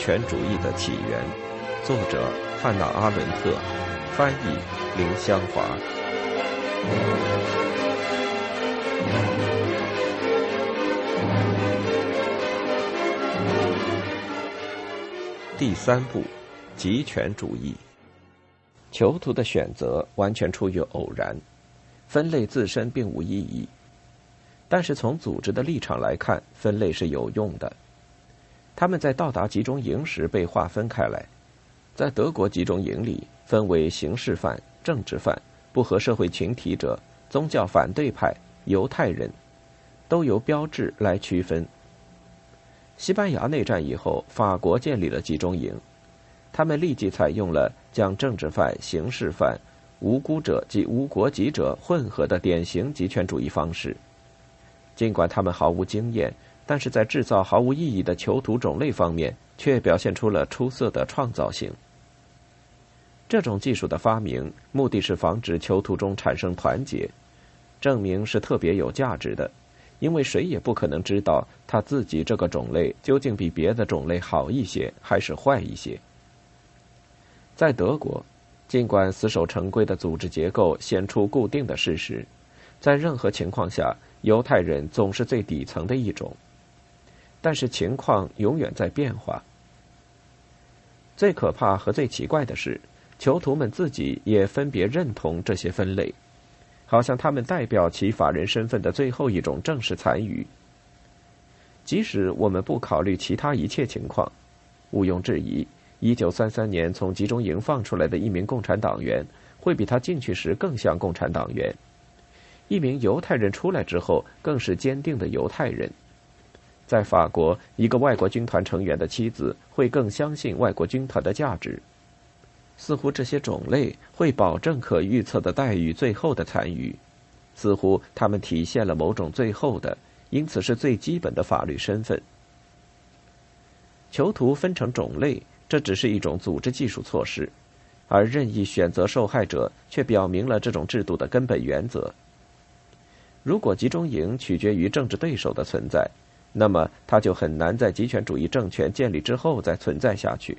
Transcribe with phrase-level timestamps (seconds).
[0.00, 1.22] 权主义的起源，
[1.84, 3.52] 作者汉娜·阿伦特，
[4.16, 4.58] 翻译
[4.96, 5.62] 林香华。
[15.58, 16.22] 第三步，
[16.76, 17.74] 极权主义。
[18.90, 21.36] 囚徒的选择完全出于偶然，
[22.08, 23.68] 分类自身并无意义。
[24.66, 27.70] 但是从组织的立场来看，分类是有用的。
[28.74, 31.24] 他们在到达集中营时被划分开来，
[31.94, 35.40] 在德国集中营里分为刑事犯、政治犯、
[35.72, 36.98] 不合社会群体者、
[37.28, 38.34] 宗教反对派、
[38.64, 39.30] 犹太人，
[40.08, 41.66] 都由标志来区分。
[42.96, 45.74] 西班牙内战以后，法国建立了集中营，
[46.52, 49.58] 他们立即采用了将政治犯、刑事犯、
[50.00, 53.96] 无辜者及无国籍者混合的典型极权主义方式。
[54.96, 56.30] 尽管他们毫无经验，
[56.70, 61.68] 但是在制造毫无意义的囚徒种类方面，却表现出了出色的创造性。
[63.28, 67.10] 这种技术的发明，目的是防止囚徒中产生团结，
[67.80, 69.50] 证明是特别有价值的，
[69.98, 75.98] 因为谁也不可能知道他自己这个种类究竟比别的种类好一些还是坏一些。
[77.56, 78.24] 在德国，
[78.68, 82.24] 尽管死守成规的组织结构显出固定的事实，
[82.78, 83.92] 在任何情况下。
[84.22, 86.30] 犹太人总是最底层的一种，
[87.40, 89.42] 但是情况永远在变化。
[91.16, 92.80] 最可怕和最奇怪的是，
[93.18, 96.14] 囚徒们自己也分别认同这些分类，
[96.86, 100.46] 好像他们代表其法人身份的最后一种正式残余。
[101.84, 104.30] 即使我们不考虑其他一切情况，
[104.90, 105.66] 毋庸置疑，
[105.98, 109.24] 一九三三年从集中营放出来的一名共产党员，
[109.58, 111.74] 会比他进去时更像共产党员。
[112.68, 115.90] 一名犹太人出来之后，更是坚定的犹太人。
[116.90, 121.80] 在法国，一个外国军团成员的妻子会更相信外国军团的价值。
[122.76, 126.92] 似乎这些种类会保证可预测的待遇，最后的残余。
[127.54, 129.96] 似乎他们体现了某种最后的，
[130.30, 132.20] 因此是最基本的法律身份。
[134.10, 137.48] 囚徒分成种类，这只是一种组织技术措施，
[138.08, 142.12] 而任意选择受害者却表明了这种制度的根本原则。
[143.44, 146.04] 如果集中营取决于政治对手的存在，
[146.52, 150.56] 那么它就很难在极权主义政权建立之后再存在下去。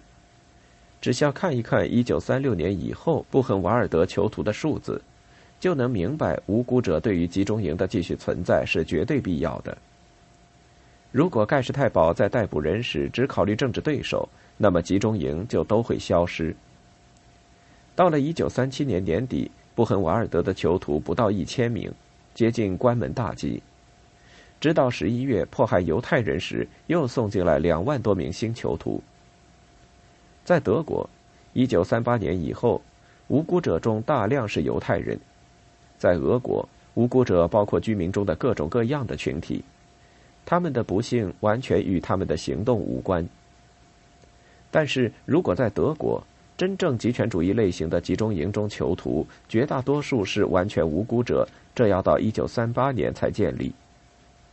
[1.02, 5.02] 只需要看一看1936年以后布痕瓦尔德囚徒的数字，
[5.60, 9.78] 就能明白无辜者对于集中营的继续存在是绝对必要的。
[11.12, 16.56] 如果盖世太保在逮捕人时只考虑政治对手，那么集中营就都会消失。
[17.96, 21.92] 到了1937年年底，布痕瓦尔德的囚徒不到一千名。
[22.34, 23.62] 接近关门大吉，
[24.62, 29.02] 直到十一月迫害犹太人时，又送进来两万多名新囚徒。
[30.46, 31.10] 在德国，
[31.54, 32.80] 一九三八年以后，
[33.28, 35.18] 无辜者中大量是犹太人；
[35.98, 39.64] 在俄国，无辜者包括居民中的各种各样的群体，
[40.46, 43.28] 他们的不幸完全与他们的行动无关。
[44.70, 46.24] 但是如果在德国，
[46.56, 51.48] 真正极权主义类型的集中营中囚徒，绝大多数是完全无辜者。
[51.74, 53.74] 这要到一九三八年才建立。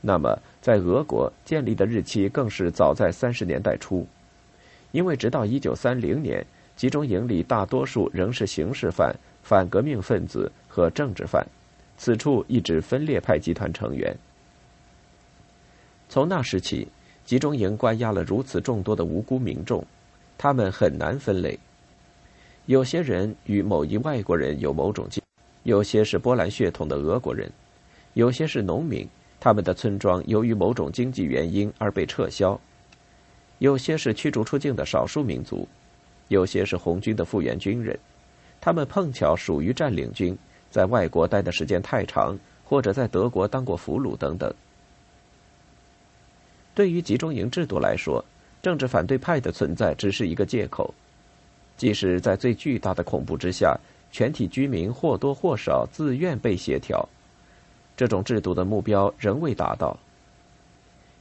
[0.01, 4.07] 那么，在俄国建立的日期更是早在三十年代初，
[4.93, 11.45] 因为直到一九三零年，集中营里大多数仍是刑事犯、反革命分子和政治犯，
[11.97, 14.17] 此处一指分裂派集团成员。
[16.09, 16.87] 从那时起，
[17.25, 19.85] 集中营关押了如此众多的无辜民众，
[20.39, 21.59] 他们很难分类。
[22.67, 25.09] 有些人与某一外国人有某种
[25.65, 27.51] 有些是波兰血统的俄国人，
[28.15, 29.07] 有些是农民，
[29.41, 32.59] 他们的村庄由于某种经济原因而被撤销；
[33.59, 35.67] 有些是驱逐出境的少数民族，
[36.29, 37.99] 有些是红军的复员军人，
[38.61, 40.37] 他们碰巧属于占领军，
[40.71, 44.53] 在外国待的时间太长，或者在德国当过俘虏等等。
[46.75, 48.25] 对于集中营制度来说，
[48.61, 50.93] 政治反对派的存在只是一个借口。
[51.77, 53.79] 即使在最巨大的恐怖之下，
[54.11, 57.09] 全体居民或多或少自愿被协调，
[57.99, 59.99] 这种制度的目标仍未达到。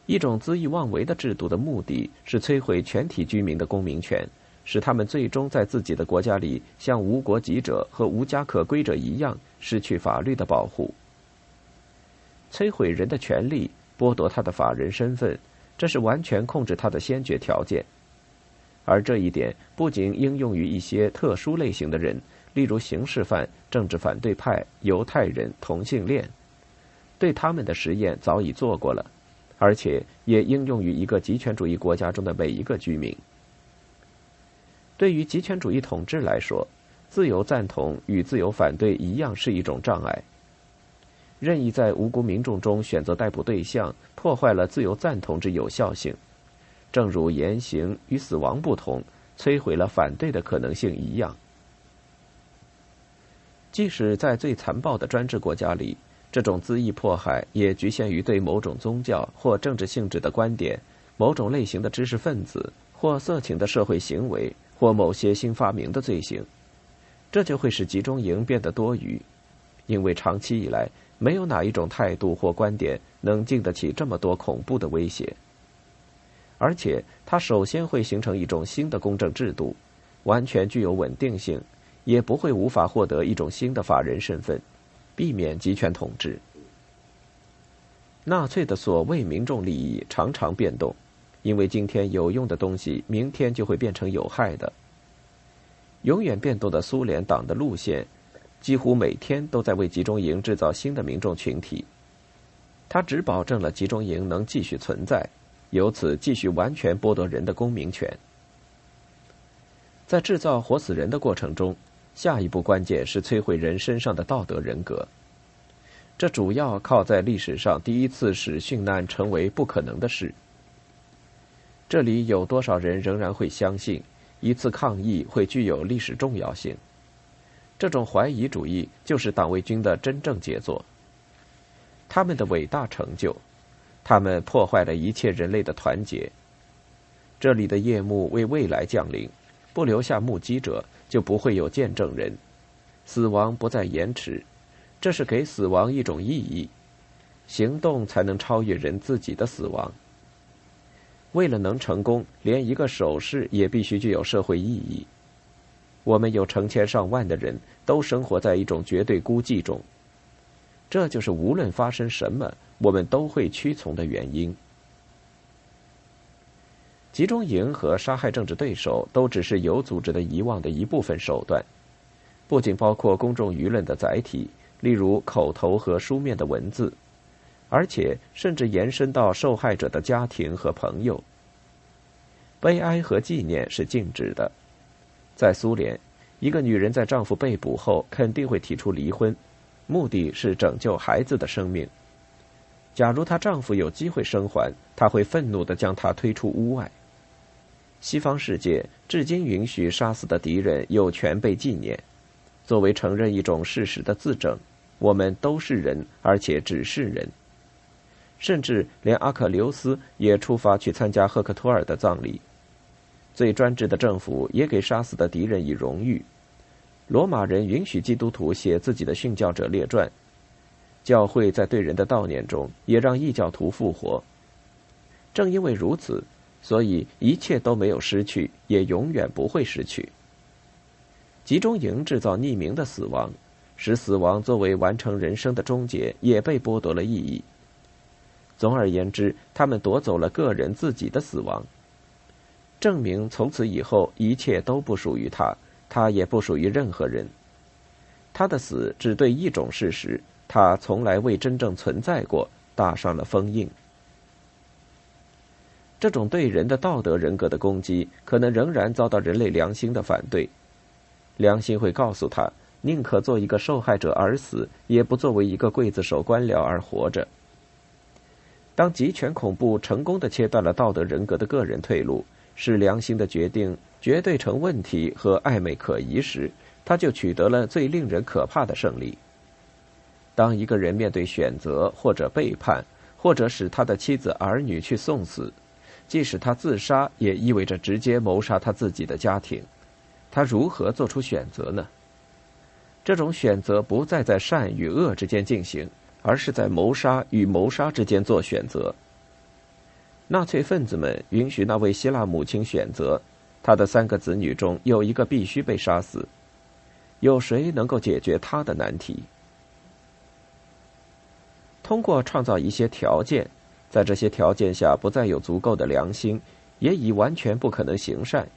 [0.05, 4.23] 一种恣意妄为的制度的目的是摧毁全体居民的公民权，
[4.63, 10.93] 使他们最终在自己的国家里像无国籍者和无家可归者一样失去法律的保护。
[12.51, 15.35] 摧毁人的权利，剥夺他的法人身份，
[15.79, 17.83] 这是完全控制他的先决条件。
[18.85, 22.21] 而这一点不仅应用于一些特殊类型的人，
[22.53, 26.23] 例如刑事犯、政治反对派、犹太人、同性恋，
[27.19, 29.05] 对他们的实验早已做过了，
[29.57, 33.15] 而且也应用于一个极权主义国家中的每一个居民。
[34.97, 36.67] 对于极权主义统治来说，
[37.09, 40.23] 自由赞同与自由反对一样是一种障碍。
[41.39, 46.15] 任意在无辜民众中选择逮捕对象，破坏了自由赞同之有效性，
[46.91, 49.03] 正如言行与死亡不同，
[49.37, 51.35] 摧毁了反对的可能性一样。
[53.71, 55.95] 即使在最残暴的专制国家里，
[56.31, 60.79] 这种恣意迫害也局限于对某种宗教或政治性质的观点、
[61.17, 66.43] 某种类型的知识分子或色情的社会行为或某些新发明的罪行，
[67.31, 69.21] 这就会使集中营变得多余，
[69.85, 70.89] 因为长期以来。
[71.19, 75.35] 没有哪一种态度或观点能经得起这么多恐怖的威胁，
[76.59, 79.75] 而且它首先会形成一种新的公正制度，
[80.25, 81.59] 完全具有稳定性，
[82.03, 84.61] 也不会无法获得一种新的法人身份，
[85.17, 86.39] 避免集权统治。
[88.23, 90.95] 纳粹的所谓民众利益常常变动，
[91.41, 94.71] 因为今天有用的东西，明天就会变成有害的。
[96.03, 98.05] 永远变动的苏联党的路线。
[98.59, 101.85] 几乎每天都在为集中营制造新的民众群体，
[102.89, 105.23] 他只保证了集中营能继续存在，
[105.69, 108.11] 由此继续完全剥夺人的公民权。
[110.07, 111.73] 在制造活死人的过程中，
[112.17, 115.07] 下一步关键是摧毁人身上的道德人格。
[116.17, 120.33] 这主要靠在历史上第一次使殉难成为不可能的事。
[121.87, 124.01] 这里有多少人仍然会相信
[124.39, 126.75] 一次抗议会具有历史重要性？
[127.77, 130.83] 这种怀疑主义就是党卫军的真正杰作。
[132.09, 133.35] 他们的伟大成就，
[134.03, 136.27] 他们破坏了一切人类的团结。
[137.39, 139.29] 这里的夜幕为未来降临，
[139.71, 142.35] 不留下目击者，就不会有见证人。
[143.05, 144.43] 死亡不再延迟，
[144.99, 146.69] 这是给死亡一种意义。
[147.47, 149.91] 行动才能超越人自己的死亡。
[151.31, 155.05] 为了能成功，连一个手势也必须具有社会意义。
[156.03, 159.79] 我们有成千上万的人都生活在一种绝对孤寂中，
[160.89, 164.55] 这就是无论发生什么，我们都会屈从的原因。
[167.11, 171.63] 集中营和杀害政治对手都只是有组织的遗忘的一部分手段，
[172.47, 174.47] 不仅包括公众舆论的载体，
[174.81, 176.93] 例如口头和书面的文字，
[177.69, 181.21] 而且甚至延伸到受害者的家庭和朋友。
[182.59, 184.51] 悲哀和纪念是禁止的。
[185.35, 185.99] 在苏联，
[186.39, 189.35] 一个女人在丈夫被捕后肯定会提出离婚，
[189.87, 191.87] 目的是拯救孩子的生命。
[192.93, 196.89] 假如她丈夫有机会生还，她会愤怒地将他推出屋外。
[197.99, 201.97] 西方世界至今允许杀死的敌人有权被纪念，
[202.65, 204.57] 作为承认一种事实的自证：
[204.99, 207.27] 我们都是人，而且只是人。
[208.39, 212.39] 甚至连阿克琉斯也出发去参加赫克托尔的葬礼。
[213.33, 216.23] 最专制的政府也给杀死的敌人以荣誉。
[217.07, 220.09] 罗马人允许基督徒写自己的殉教者列传。
[221.03, 224.23] 教会在对人的悼念中也让异教徒复活。
[225.33, 226.23] 正因为如此，
[226.61, 230.07] 所以一切都没有失去，也永远不会失去。
[231.45, 233.31] 集中营制造匿名的死亡，
[233.75, 237.41] 使死亡作为完成人生的终结也被剥夺了意义。
[238.57, 241.63] 总而言之，他们夺走了个人自己的死亡。
[242.79, 245.55] 证明从此以后一切都不属于他，
[245.87, 247.27] 他也不属于任何人。
[248.33, 253.69] 他的死只对一种事实：他从来未真正存在过，打上了封印。
[255.99, 260.47] 这种对人的道德人格的攻击，可能仍然遭到人类良心的反对。
[261.37, 262.51] 良心会告诉他，
[262.81, 267.27] 宁可做一个受害者而死，也不作为一个刽子手官僚而活着。
[268.75, 272.23] 当极权恐怖成功的切断了道德人格的个人退路。
[272.59, 276.49] 使良心的决定绝对成问题和暧昧可疑时，
[276.83, 279.15] 他就取得了最令人可怕的胜利。
[280.33, 282.83] 当一个人面对选择或者背叛，
[283.15, 285.53] 或者使他的妻子儿女去送死，
[286.07, 289.63] 即使他自杀，也意味着直接谋杀他自己的家庭。
[290.31, 291.87] 他如何做出选择呢？
[293.03, 295.89] 这种选择不再在善与恶之间进行，
[296.21, 298.93] 而是在谋杀与谋杀之间做选择。
[300.27, 303.21] 纳粹分子们允许那位希腊母亲选择，
[303.63, 306.27] 她的三个子女中有一个必须被杀死。
[307.21, 309.23] 有谁能够解决他的难题？
[311.81, 313.49] 通过创造一些条件，
[313.89, 316.39] 在这些条件下不再有足够的良心，
[316.79, 318.47] 也已完全不可能行善。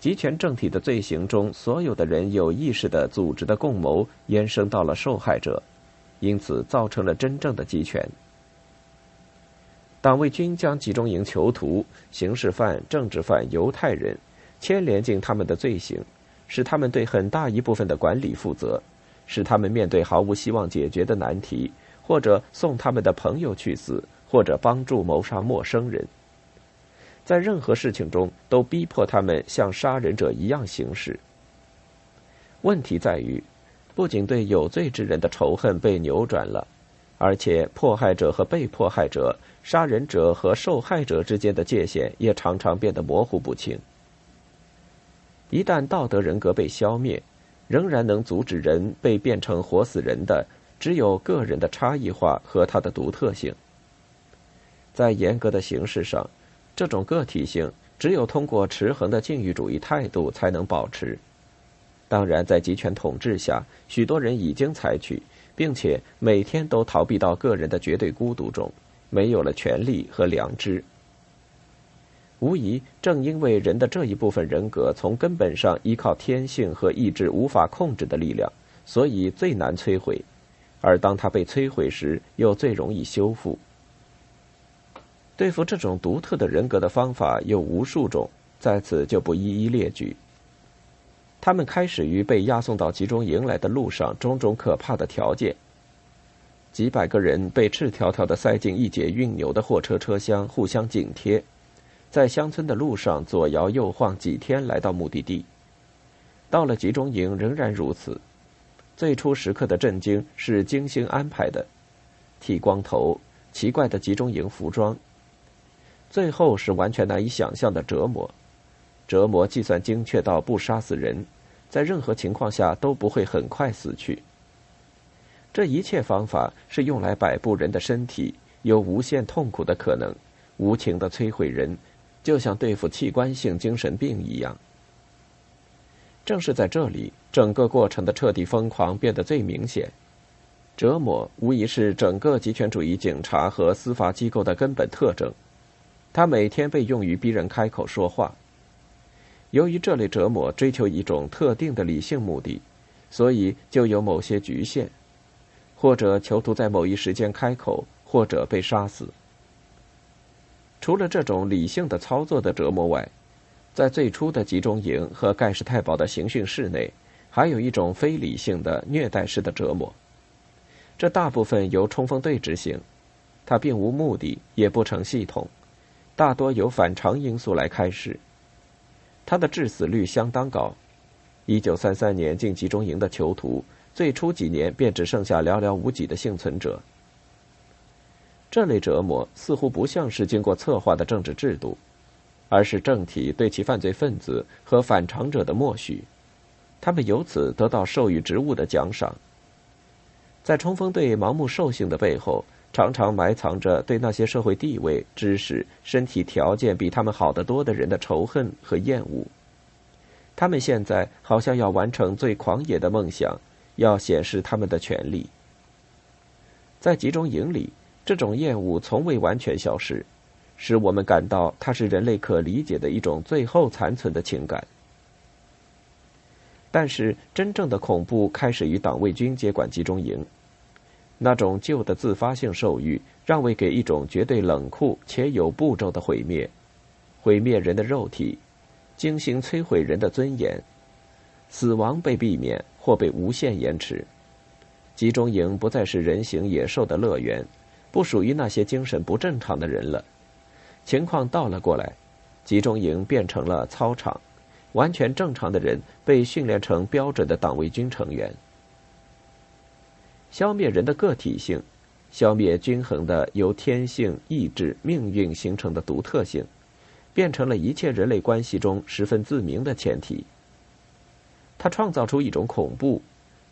[0.00, 5.62] 集权政体的罪行中，所有的人有意识的组织的共谋，延伸到了受害者，
[6.20, 8.02] 因此造成了真正的集权。
[10.00, 14.16] 党卫军将集中营囚徒、刑事犯、政治犯、犹太人，
[14.58, 16.02] 牵连进他们的罪行，
[16.48, 18.82] 使他们对很大一部分的管理负责，
[19.26, 21.70] 使他们面对毫无希望解决的难题，
[22.02, 26.06] 或者送他们的朋友去死，或者帮助谋杀陌生人。
[27.24, 31.18] 在任何事情中，都逼迫他们像杀人者一样行事。
[32.62, 33.42] 问题在于，
[33.94, 36.66] 不仅对有罪之人的仇恨被扭转了，
[37.18, 43.78] 而且迫害者和被迫害者、杀人者和受害者之间的界限也常常变得模糊不清。
[45.50, 47.22] 一旦道德人格被消灭，
[47.66, 50.46] 仍然能阻止人被变成活死人的，
[50.78, 53.54] 只有个人的差异化和他的独特性。
[54.94, 56.28] 在严格的形式上，
[56.74, 61.18] 这种个体性只有通过持恒的禁欲主义态度才能保持。
[62.08, 65.22] 当然，在集权统治下，许多人已经采取，
[65.54, 68.70] 并且每天都逃避到个人的绝对孤独中，
[69.10, 70.82] 没有了权利和良知。
[72.40, 78.50] 无疑，正因为人的这一部分人格从根本上依靠天性和意志无法控制的力量，
[78.84, 80.16] 所以最难摧毁；
[80.80, 83.58] 而当它被摧毁时，又最容易修复。
[85.40, 88.28] 对付这种独特的人格的方法有无数种，
[88.58, 90.14] 在此就不一一列举。
[91.40, 95.56] 他们开始于被押送到集中营来的路上种种可怕的条件。
[96.74, 101.42] 几百个人被赤条条的塞进一节运牛的货车车厢，互相紧贴。
[102.10, 105.46] 在乡村的路上左摇右晃几天，来到目的地。
[106.50, 108.20] 到了集中营，仍然如此。
[108.94, 111.64] 最初时刻的震惊是精心安排的，
[112.40, 113.18] 剃光头，
[113.54, 114.94] 奇怪的集中营服装。
[116.10, 118.28] 最后是完全难以想象的折磨，
[119.08, 121.24] 折磨计算精确到不杀死人，
[121.70, 124.20] 在任何情况下都不会很快死去。
[125.52, 130.12] 这一切方法是用来摆布人的身体，有无限痛苦的可能，
[130.58, 131.78] 无情的摧毁人。
[132.22, 134.54] 就像对付器官性精神病一样。
[136.22, 139.90] 正是在这里，整个过程的彻底疯狂变得最明显。
[140.76, 145.32] 折磨无疑是整个极权主义警察和司法机构的根本特征。
[146.12, 148.34] 他每天被用于逼人开口说话。
[149.50, 152.60] 由于这类折磨追求一种特定的理性目的，
[153.10, 154.88] 所以就有某些局限，
[155.76, 159.08] 或者囚徒在某一时间开口，或者被杀死。
[160.80, 163.08] 除了这种理性的操作的折磨外，
[163.74, 166.92] 在最初的集中营和盖世太保的刑讯室内，
[167.28, 169.92] 还有一种非理性的虐待式的折磨。
[170.96, 172.80] 这大部分由冲锋队执行，
[173.44, 175.48] 它并无目的，也不成系统，
[176.20, 178.20] 大多由反常因素来开始。
[179.24, 180.70] 它的致死率相当高。
[181.46, 186.78] 一九三三年进集中营的囚徒，最初几年便只剩下寥寥无几的幸存者。
[188.50, 191.78] 这类折磨似乎不像是经过策划的政治制度，
[192.50, 196.04] 而是政体对其犯罪分子和反常者的默许，
[196.82, 199.16] 他们由此得到授予职务的奖赏。
[200.44, 209.26] 在冲锋队盲目兽性的背后，常常埋藏着对那些社会地位、知识、身体条件比他们好得多的人的仇恨和厌恶。
[210.36, 213.38] 他们现在好像要完成最狂野的梦想，
[213.76, 215.26] 要显示他们的权利。
[216.78, 217.70] 在集中营里。
[218.02, 220.04] 这种厌恶从未完全消失，
[220.56, 224.66] 使我们感到它是人类可理解的一种最后残存的情感。
[226.72, 230.24] 但是，真正的恐怖开始于党卫军接管集中营，
[231.22, 236.48] 那种旧的自发性兽欲让位给一种绝对冷酷且有步骤的毁灭，
[237.20, 238.38] 毁灭人的肉体，
[238.96, 240.58] 精心摧毁人的尊严，
[241.50, 244.02] 死亡被避免或被无限延迟。
[244.96, 247.44] 集中营不再是人形野兽的乐园。
[247.92, 250.04] 不属于那些精神不正常的人了。
[250.84, 251.92] 情况倒了过来，
[252.44, 254.20] 集中营变成了操场，
[254.74, 258.32] 完全正常的人被训练成标准的党卫军成员。
[260.30, 261.62] 消灭人的个体性，
[262.10, 266.44] 消灭均衡的由天性、意志、命运形成的独特性，
[267.12, 270.24] 变成了一切人类关系中十分自明的前提。
[271.58, 273.02] 他创造出一种恐怖，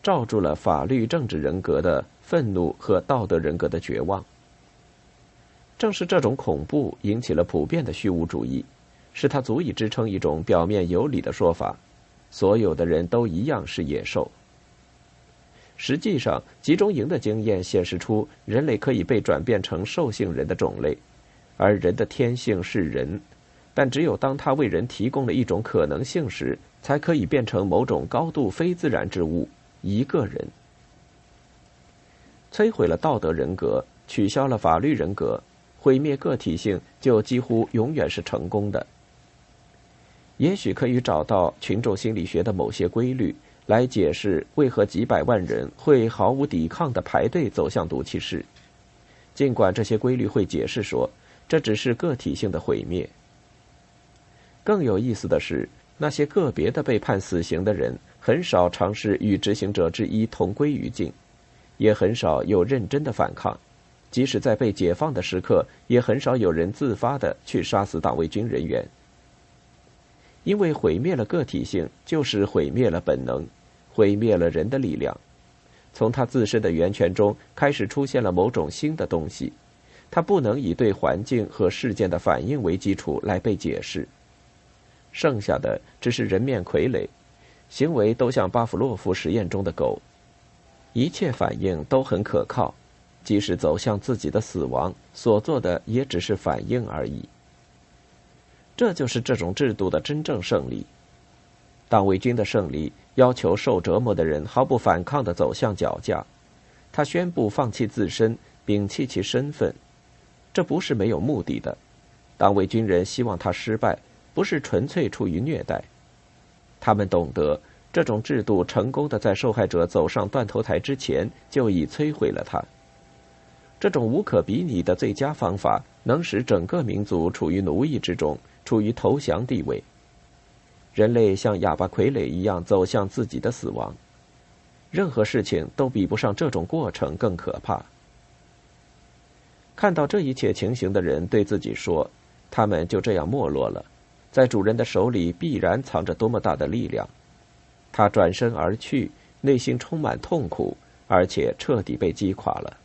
[0.03, 2.05] 罩住了法律、政治人格的。
[2.29, 4.23] 愤怒和道德人格的绝望，
[5.79, 8.63] 正是这种恐怖引起了普遍的虚无主义，
[9.15, 11.75] 使它足以支撑一种表面有理的说法：
[12.31, 14.31] 所有的人都一样是野兽。
[15.81, 20.99] 实际上，集中营的经验显示出，人类可以被转变成兽性人的种类，
[21.57, 23.19] 而人的天性是人，
[23.73, 29.49] 但只有当他为人提供了一种可能性时，才可以变成某种高度非自然之物——
[29.81, 30.47] 一个人。
[32.53, 35.41] 摧毁了道德人格，取消了法律人格，
[35.79, 38.85] 毁灭个体性，就几乎永远是成功的。
[40.39, 43.35] 也许可以找到群众心理学的某些规律，
[43.69, 48.43] 来解释为何几百万人会毫无抵抗的排队走向毒气室。
[49.35, 51.09] 尽管这些规律会解释说，
[51.47, 53.07] 这只是个体性的毁灭。
[54.65, 61.13] 更有意思的是，那些个别的被判死刑的人，很少尝试与执行者之一同归于尽，
[61.77, 63.55] 也很少有认真的反抗。
[64.11, 68.83] 即使在被解放的时刻，也很少有人自发的去杀死党卫军人员。
[70.45, 73.47] 因为毁灭了个体性，就是毁灭了本能，
[73.99, 75.13] 毁灭了人的力量。
[75.93, 79.53] 从他自身的源泉中开始出现了某种新的东西，
[80.09, 84.07] 它不能以对环境和事件的反应为基础来被解释。
[85.11, 87.09] 剩下的只是人面傀儡，
[87.69, 90.01] 行为都像巴甫洛夫实验中的狗，
[90.93, 92.73] 一切反应都很可靠，
[93.25, 97.29] 即使走向自己的死亡，所做的也只是反应而已。
[98.77, 100.87] 这就是这种制度的真正胜利。
[101.89, 106.25] 党卫军的胜利要求受折磨的人毫不反抗地走向绞架，
[106.93, 109.75] 他宣布放弃自身，摒弃其身份。
[110.55, 111.77] 这不是没有目的的，
[112.37, 113.99] 党卫军人希望他失败。
[114.35, 115.83] 不是纯粹出于虐待，
[116.79, 117.61] 他们懂得
[117.93, 122.63] 这种制度成功的在受害者走上断头台之前就已摧毁了他。
[123.81, 129.83] 这种无可比拟的最佳方法，能使整个民族处于奴役之中，处于投降地位。
[130.95, 133.95] 人类像哑巴傀儡一样走向自己的死亡，
[134.91, 137.85] 任何事情都比不上这种过程更可怕。
[139.77, 142.11] 看到这一切情形的人对自己说
[142.51, 143.85] ：“他们就这样没落了。”
[144.31, 147.09] 在主人的手里必然藏着多么大的力量！
[147.91, 150.77] 他转身而去，内心充满痛苦，
[151.07, 152.77] 而且彻底被击垮了。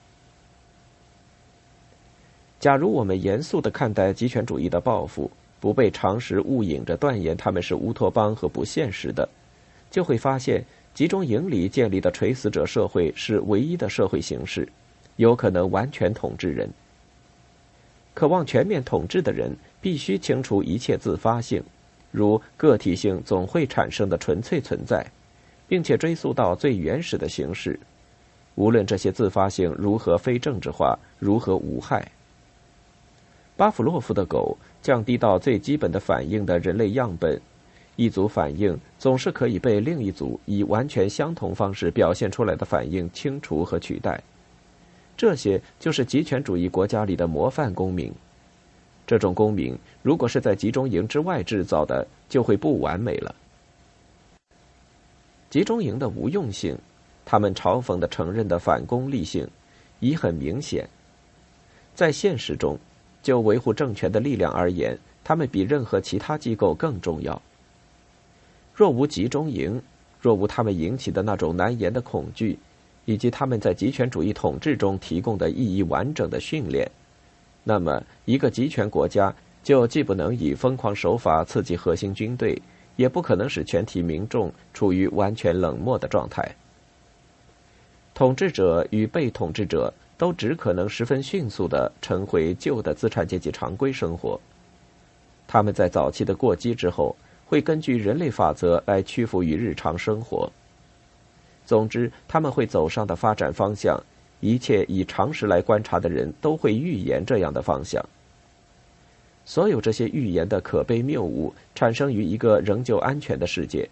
[2.59, 5.29] 假如我们严肃的看待极权主义的报复，
[5.63, 9.29] 不被常识误引着断言他们是乌托邦和不现实的，
[9.89, 10.61] 就会发现
[10.93, 14.67] 集中营里建立的垂死者社会是唯一的社会形式，
[15.15, 16.69] 有可能完全统治人。
[18.13, 21.63] 渴望全面统治的人必须清除一切自发性，
[22.11, 25.09] 如个体性总会产生的纯粹存在，
[25.65, 27.79] 并且追溯到最原始的形式，
[28.55, 32.05] 无论这些自发性如何非政治化，如何无害。
[33.55, 37.41] 巴甫洛夫的狗降低到最基本的反应的人类样本，
[37.95, 44.21] 一组反应总是可以被另一组以完全相同方式表现出来的反应清除和取代。
[45.15, 48.11] 这些就是极权主义国家里的模范公民。
[49.07, 53.33] 这种公民如果是在集中营之外制造的，就会不完美了。
[55.49, 56.77] 集中营的无用性，
[57.23, 59.47] 他们嘲讽的承认的反功利性，
[59.99, 60.89] 已很明显。
[61.93, 62.77] 在现实中，
[63.23, 67.41] 就维护政权的力量而言，他们比任何其他机构更重要。
[68.75, 69.81] 若无集中营，
[70.21, 72.59] 若无他们引起的那种难言的恐惧。
[73.05, 76.89] 以及他们在极权主义统治中提供的意义完整的训练，
[77.61, 82.61] 那么一个极权国家就既不能以疯狂手法刺激核心军队，
[82.95, 86.49] 也不可能使全体民众处于完全冷漠的状态。
[88.13, 94.39] 统治者与被统治者都只可能十分迅速的重回旧的资产阶级常规生活。
[95.47, 100.49] 他们在早期的过激之后，会根据人类法则来屈服于日常生活。
[101.65, 104.01] 总之，他们会走上的发展方向，
[104.39, 108.03] 一切以常识来观察的人都会预言这样的方向。
[109.45, 113.87] 所有这些预言的可悲谬误，产生于一个仍旧安全的世界，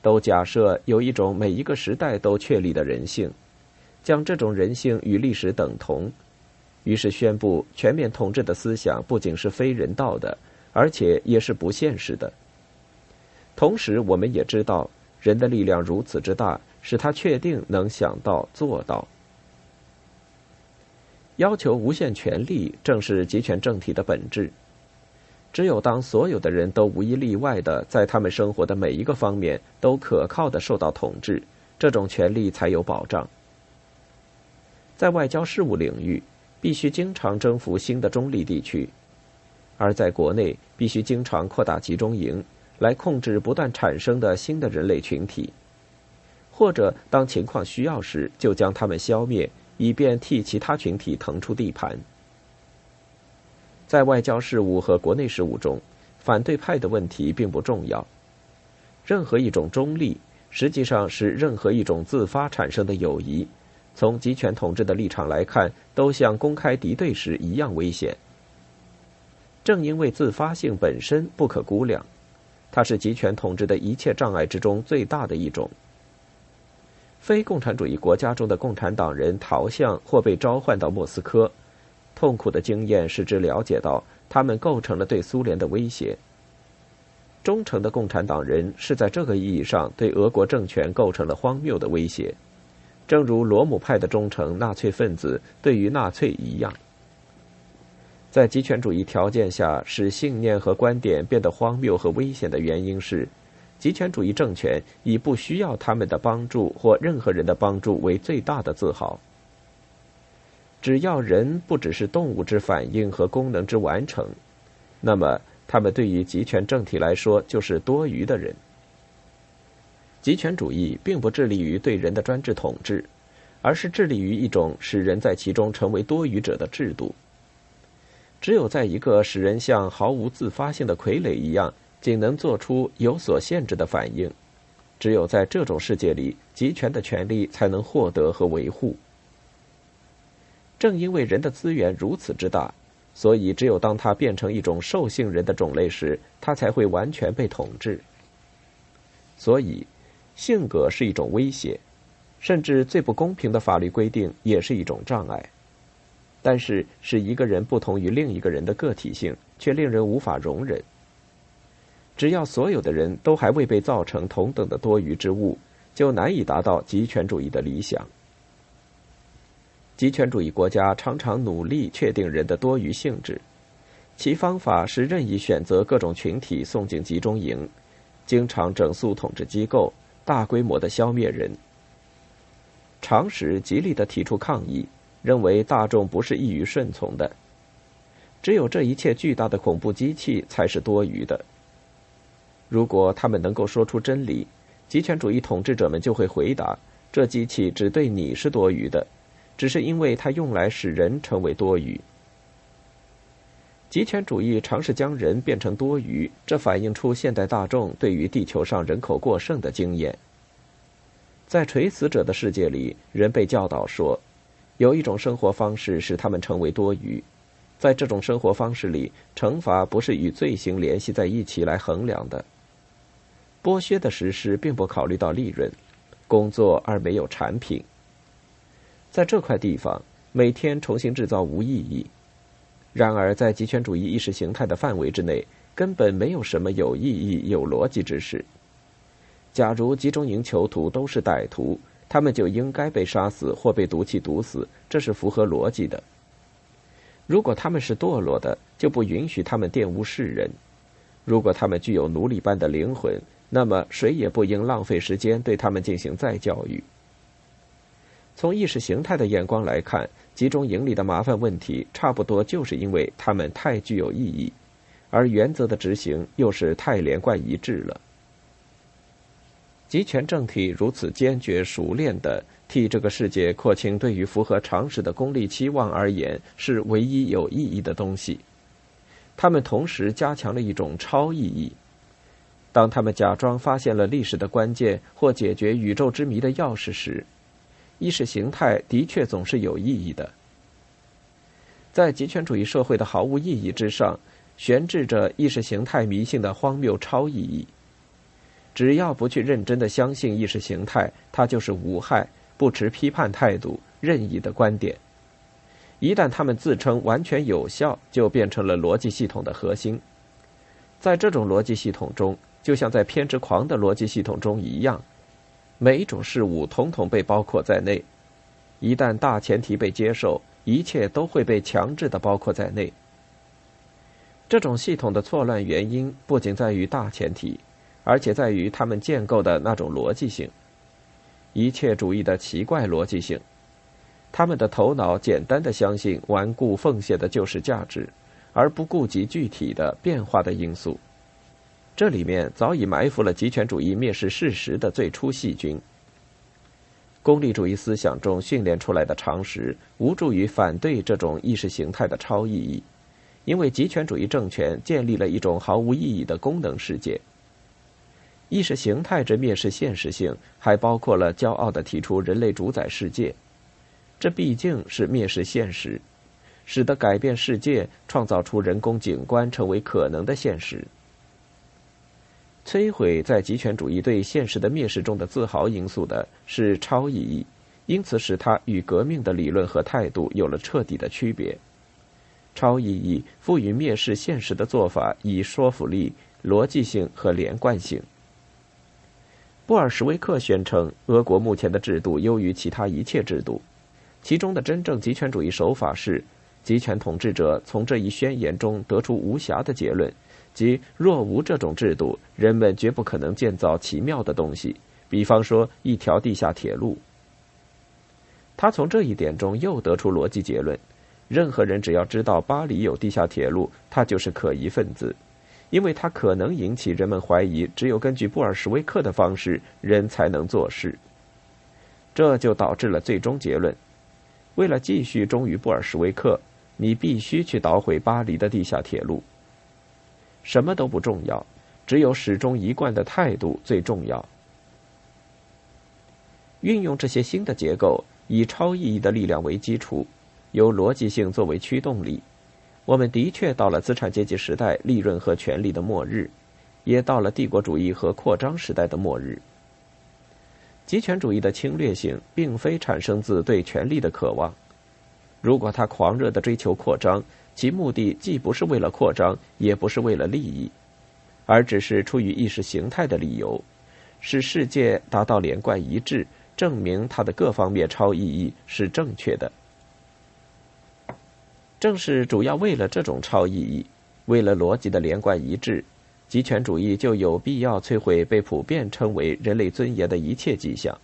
[0.00, 3.30] 都假设有一种每一个时代都确立的人性，
[4.06, 6.08] 将这种人性与历史等同，
[6.84, 10.38] 于是宣布全面统治的思想不仅是非人道的，
[10.72, 12.32] 而且也是不现实的。
[13.56, 14.88] 同时，我们也知道，
[15.20, 16.60] 人的力量如此之大。
[16.82, 19.08] 使他确定能想到做到。
[21.34, 24.48] 要求无限权力，正是集权政体的本质。
[25.52, 31.42] 只有当所有的人都无一例外的在他们生活的每一个方面都可靠的受到统治，
[31.76, 33.28] 这种权利才有保障。
[34.96, 36.22] 在外交事务领域，
[36.60, 38.88] 必须经常征服新的中立地区；
[39.76, 42.42] 而在国内，必须经常扩大集中营，
[42.78, 45.52] 来控制不断产生的新的人类群体。
[46.50, 51.98] 或者当情况需要时，就将他们消灭，以便替其他群体腾出地盘。
[53.86, 55.78] 在外交事务和国内事务中，
[56.18, 58.04] 反对派的问题并不重要。
[59.04, 60.16] 任何一种中立，
[60.50, 63.46] 实际上是任何一种自发产生的友谊，
[63.96, 68.14] 从集权统治的立场来看，都像公开敌对时一样危险。
[69.64, 72.04] 正因为自发性本身不可估量。
[72.70, 75.70] 它是集权统治的一切障碍之中最大的一种。
[77.20, 81.50] 非共产主义国家中的共产党人逃向或被召唤到莫斯科，
[82.14, 86.16] 痛苦的经验使之了解到，他们构成了对苏联的威胁。
[87.42, 92.34] 忠诚的共产党人是在这个意义上对俄国政权构成了荒谬的威胁，
[93.06, 96.72] 正如罗姆派的忠诚纳粹分子对于纳粹一样。
[98.30, 103.28] 在极权主义条件下，使信念和观点变得荒谬和危险的原因是。
[103.78, 109.20] 极权主义政权以不需要他们的帮助或任何人的帮助为最大的自豪。
[110.80, 114.26] 只要人不只是动物之反应和功能之完成，
[114.98, 115.38] 那么
[115.68, 118.56] 他们对于极权政体来说就是多余的人。
[120.26, 123.04] 极权主义并不致力于对人的专制统治，
[123.62, 127.14] 而是致力于一种使人在其中成为多余者的制度。
[128.40, 131.72] 只有在一个使人像毫无自发性的傀儡一样。
[132.00, 134.28] 仅能做出有所限制的反应，
[134.98, 138.96] 只有在这种世界里，集权的权利才能获得和维护。
[140.76, 142.74] 正因为人的资源如此之大，
[143.14, 148.00] 所以只有当他变成一种兽性人的种类时，他才会完全被统治。
[149.38, 149.86] 所以，
[150.36, 151.80] 性格是一种威胁，
[152.38, 155.44] 甚至最不公平的法律规定也是一种障碍。
[156.42, 160.80] 但是，使一个人不同于另一个人的个体性，却令人无法容忍。
[162.16, 165.58] 只要所有的人都还未被造成同等的多余之物，
[165.94, 168.06] 就难以达到极权主义的理想。
[169.96, 173.40] 极权主义国家常常努力确定人的多余性质，
[174.16, 177.68] 其方法是任意选择各种群体送进集中营，
[178.24, 179.92] 经常整肃统治机构，
[180.26, 181.50] 大规模的消灭人。
[183.00, 184.84] 常识极力的提出抗议，
[185.22, 187.30] 认为大众不是易于顺从的，
[188.42, 191.40] 只有这一切巨大的恐怖机器才是多余的。
[192.68, 194.44] 如果他们能够说出真理，
[194.88, 196.76] 极权主义统治者们就会回答：
[197.12, 199.06] 这机器只对你是多余的，
[199.56, 202.00] 只是因为它用来使人成为多余。
[203.88, 210.16] 极权主义尝试将人变成多余，这反映出现代大众对于地球上人口过剩的经验。
[211.46, 214.18] 在垂死者的世界里，人被教导说，
[214.78, 217.22] 有一种生活方式使他们成为多余。
[217.78, 222.44] 在这种生活方式里，惩罚不是与罪行联系在一起来衡量的。
[223.62, 225.70] 剥削的实施并不考虑到利润，
[226.26, 227.82] 工作而没有产品。
[229.10, 232.04] 在这块地方，每天重新制造无意义。
[232.96, 238.42] 然而，在极权主义意识形态的范围之内，根本没有什么有意义、有逻辑之事。
[239.52, 241.78] 假如集中营囚徒都是歹徒，
[242.08, 246.02] 他们就应该被杀死或被毒气毒死，这是符合逻辑的。
[247.26, 250.48] 如果他们是堕落的，就不允许他们玷污世人；
[251.26, 256.82] 如果他们具有奴隶般的灵魂，那么，谁也不应浪费时间对他们进行再教育。
[258.36, 264.52] 从意识形态的眼光来看，集中营里的麻烦问题，差不多就是因为他们太具有意义，
[265.08, 267.98] 而原则的执行又是太连贯一致了。
[269.88, 278.38] 集权政体如此坚决熟练的替这个世界廓清，对于符合常识的功利期望而言，是唯一有意义的东西。
[279.34, 281.72] 他们同时加强了一种超意义。
[282.72, 287.24] 当他们假装发现了历史的关键或解决宇宙之谜的钥匙时，
[287.98, 290.30] 意识形态的确总是有意义的。
[291.92, 294.18] 在极权主义社会的毫无意义之上，
[294.56, 297.66] 悬置着意识形态迷信的荒谬超意义。
[298.74, 302.28] 只要不去认真的相信意识形态，它就是无害、
[302.58, 304.94] 不持批判态度、任意的观点。
[305.98, 309.98] 一旦他们自称完全有效，就变成了逻辑系统的核心。
[311.00, 315.02] 在这种逻辑系统中，就像在偏执狂的逻辑系统中一样，
[315.78, 318.02] 每一种事物统统被包括在内。
[318.80, 322.92] 一旦大前提被接受，一切都会被强制的包括在内。
[324.48, 327.58] 这种系统的错乱原因不仅在于大前提，
[328.04, 330.48] 而且在于他们建构的那种逻辑性——
[331.52, 333.40] 一切主义的奇怪逻辑性。
[334.30, 338.08] 他们的头脑简单的相信顽固奉献的就是价值，
[338.52, 340.98] 而不顾及具体的变化的因素。
[341.96, 345.80] 这里面早已埋伏了极权主义蔑视事实的最初细菌。
[347.22, 352.82] 功利主义思想中训练出来的常识，无助于反对这种意识形态的超意义，
[353.46, 357.18] 因为极权主义政权建立了一种毫无意义的功能世界。
[358.50, 363.34] 意识形态之蔑视现实性，还包括了骄傲的提出人类主宰世界，
[364.20, 365.98] 这毕竟是蔑视现实，
[366.66, 370.86] 使得改变世界、创造出人工景观成为可能的现实。
[372.66, 377.46] 摧毁在极权主义对现实的蔑视中的自豪因素的是超意义，
[377.86, 381.56] 因此使它与革命的理论和态度有了彻底的区别。
[382.56, 388.02] 超意义赋予蔑视现实的做法以说服力、逻辑性和连贯性。
[389.64, 393.62] 布尔什维克宣称，俄国目前的制度优于其他一切制度，
[394.22, 396.24] 其中的真正极权主义手法是，
[396.64, 400.12] 极权统治者从这一宣言中得出无瑕的结论。
[400.56, 404.74] 即若无这种制度，人们绝不可能建造奇妙的东西，
[405.06, 406.96] 比方说一条地下铁路。
[408.56, 410.74] 他从这一点中又得出逻辑结论：
[411.28, 415.14] 任何人只要知道巴黎有地下铁路，他就是可疑分子，
[415.68, 417.68] 因为他可能引起人们怀疑。
[417.76, 420.98] 只有根据布尔什维克的方式，人才能做事。
[422.14, 423.76] 这就导致了最终结论：
[424.54, 426.40] 为了继续忠于布尔什维克，
[426.78, 429.22] 你必须去捣毁巴黎的地下铁路。
[430.46, 431.44] 什么都不重要，
[431.88, 434.24] 只有始终一贯的态度最重要。
[436.60, 440.06] 运用这些新的结构，以超意义的力量为基础，
[440.52, 442.22] 由逻辑性作为驱动力，
[442.84, 446.30] 我们的确到了资产阶级时代利润和权力的末日，
[446.84, 449.36] 也到了帝国主义和扩张时代的末日。
[450.86, 454.54] 极权主义的侵略性并非产生自对权力的渴望，
[455.40, 457.20] 如果他狂热的追求扩张。
[457.56, 460.70] 其目的既不是为了扩张，也不是为了利益，
[461.46, 463.58] 而只是出于意识形态的理由，
[464.20, 469.50] 使世界达到连贯一致，证明它的各方面超意义是正确的。
[471.80, 473.86] 正是主要为了这种超意义，
[474.26, 475.82] 为了逻辑的连贯一致，
[476.28, 480.98] 极权主义就有必要摧毁被普遍称为人类尊严的一切迹象，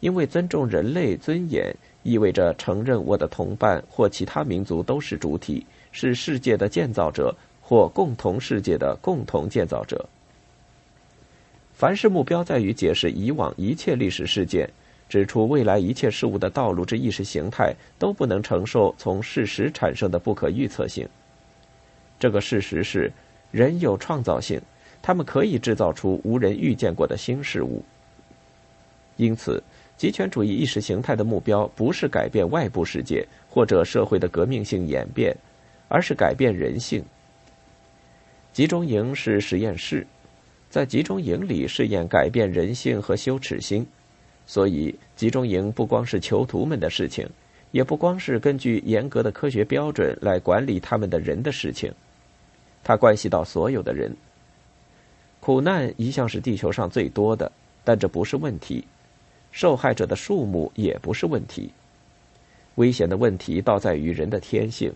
[0.00, 1.76] 因为尊重人类尊严。
[2.02, 10.08] 意味着承认我的同伴或其他民族都是主体，是世界的建造者或共同世界的共同建造者。
[11.74, 14.68] 凡是目标在于解释以往一切历史事件，
[15.08, 21.06] 指出未来一切事物的道路之意识形态，都不能承受从事实产生的不可预测性。
[22.18, 23.12] 这个事实是，
[23.50, 24.60] 人有创造性，
[25.02, 27.84] 他们可以制造出无人遇见过的新事物。
[29.16, 29.62] 因此。
[30.00, 35.36] 极权主义意识形态的目标不是改变外部世界或者社会的革命性演变，
[35.88, 37.04] 而是改变人性。
[38.50, 40.06] 集中营是实验室，
[40.70, 43.86] 在集中营里试验改变人性和羞耻心，
[44.46, 47.28] 所以集中营不光是囚徒们的事情，
[47.70, 51.92] 也不光是根据严格的科学标准来管理他们的人的事情，
[52.82, 54.10] 它关系到所有的人。
[55.40, 57.52] 苦难一向是地球上最多的，
[57.84, 58.82] 但这不是问题。
[59.52, 61.70] 受害者的数目也不是问题，
[62.76, 64.92] 危险的问题倒在于人的天性。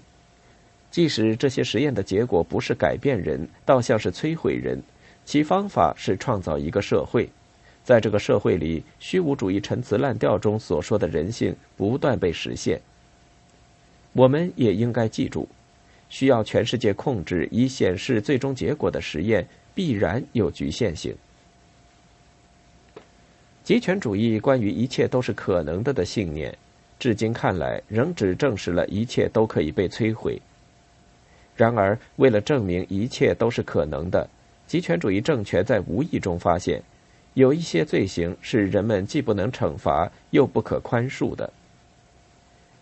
[0.90, 4.80] 即使这些实验的结果不是改变人，倒像是摧毁人，
[5.24, 7.28] 其方法是创造一个社会，
[7.82, 12.80] 在这个社会里，虚无主义陈词滥调中所说的人性不断被实现。
[14.12, 15.48] 我们也应该记住，
[16.08, 21.12] 需要全世界控制以显示最终结果的实验必然有局限性。
[23.64, 26.54] 极权主义关于一切都是可能的的信念，
[26.98, 30.38] 至今看来仍只证实了一切都可以被摧毁。
[31.56, 34.28] 然而，为了证明一切都是可能的，
[34.66, 36.82] 极权主义政权在无意中发现，
[37.32, 41.50] 有一些罪行是人们既不能惩罚又不可宽恕的。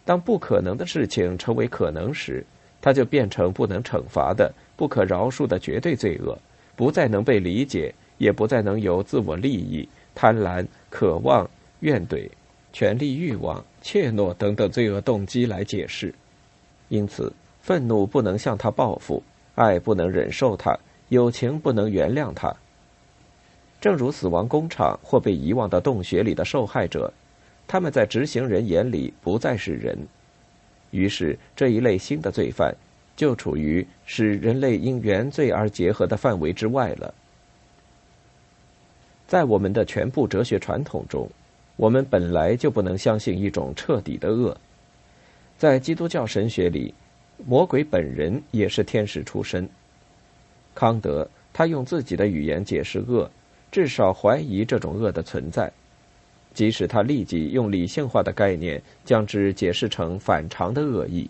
[0.05, 2.45] 当不可能的事情成为可能时，
[2.81, 6.37] 它就变成不能惩罚的、不可饶恕的绝对罪恶，
[6.75, 9.89] 不再能被理解，也不再能有自我利益。
[10.15, 11.49] 贪婪、渴望、
[11.81, 12.29] 怨怼、
[12.73, 16.15] 权力欲望、怯懦等等罪恶动机来解释，
[16.89, 19.23] 因此，愤怒不能向他报复，
[19.55, 22.55] 爱不能忍受他，友情不能原谅他。
[23.81, 27.13] 正如死亡工厂或被遗忘的洞穴里的受害者，
[27.67, 29.99] 他们在执行人眼里不再是人，
[30.91, 32.77] 于是这一类新的罪犯
[33.17, 37.13] 就处于使人类因原罪而结合的范围之外了。
[39.33, 41.27] 在我们的全部哲学传统中，
[41.77, 44.55] 我们本来就不能相信一种彻底的恶。
[45.57, 46.93] 在基督教神学里，
[47.47, 49.67] 魔鬼本人也是天使出身。
[50.75, 53.31] 康德他用自己的语言解释恶，
[53.71, 55.73] 至少怀疑这种恶的存在，
[56.53, 61.27] 即使他立即用理性化的概念将之解释成反常的恶意，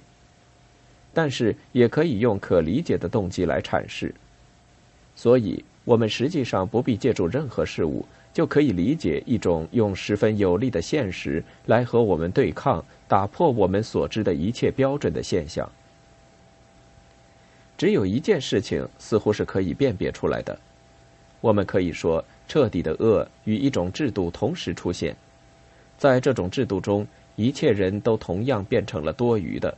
[1.14, 4.12] 但是也可以用可理解的动机来阐释。
[5.14, 5.64] 所以。
[5.84, 15.68] 我们实际上不必借助任何事物，就可以理解一种用十分有力的现实来和我们对抗、打破我们所知的一切标准的现象。
[17.76, 20.56] 只有一件事情似乎是可以辨别出来的：
[21.40, 25.16] 我们可以说，彻底的恶与一种制度同时出现，
[25.98, 29.76] 在这种制度中，一切人都同样变成了多余的。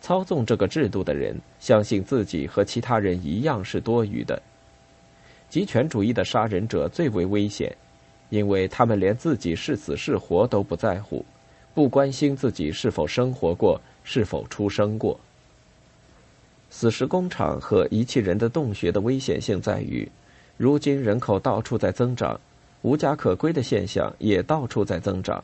[0.00, 4.42] 操纵这个制度的人，相信自己和其他人一样是多余的。
[5.50, 7.76] 极权主义的杀人者最为危险，
[8.28, 11.24] 因为他们连自己是死是活都不在乎，
[11.74, 15.18] 不关心自己是否生活过，是否出生过。
[16.70, 20.08] 死尸工厂和遗弃人的洞穴的危险性在于。
[20.56, 22.38] 如今人口到处在增长，
[22.82, 25.42] 无家可归的现象也到处在增长。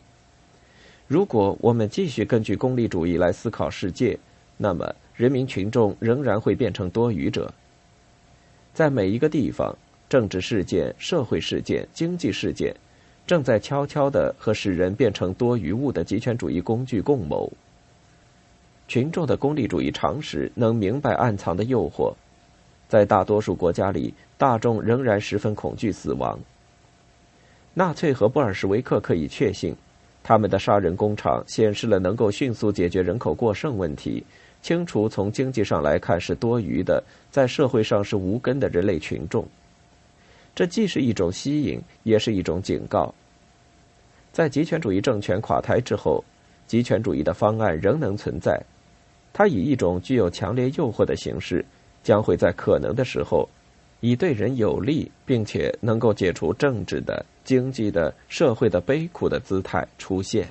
[1.09, 4.17] 如果我们继续根据功利主义来思考世界，
[4.57, 7.53] 那么人民群众仍然会变成多余者。
[8.73, 9.75] 在每一个地方，
[10.17, 12.75] 政治事件、社会事件、经济事件，
[13.27, 17.53] 正在悄悄的和使人变成多余物的极权主义工具共谋。
[18.89, 22.15] 群众的功利主义常识能明白暗藏的诱惑。
[22.89, 26.39] 在大多数国家里，大众仍然十分恐惧死亡。
[27.75, 29.77] 纳粹和布尔什维克可以确信，
[30.23, 34.25] 他们的杀人工厂显示了能够迅速解决人口过剩问题，
[34.63, 39.47] 清除从经济上来看是多余的，在社会上是无根的人类群众。
[40.57, 43.15] 这既是一种吸引，也是一种警告。
[44.33, 46.25] 在极权主义政权垮台之后，
[46.67, 48.61] 极权主义的方案仍能存在，
[49.33, 51.65] 它以一种具有强烈诱惑的形式。
[52.03, 53.49] 将会在可能的时候，
[53.99, 60.47] 以对人有利并且能够解除政治的、经济的、社会的悲苦的姿态出现。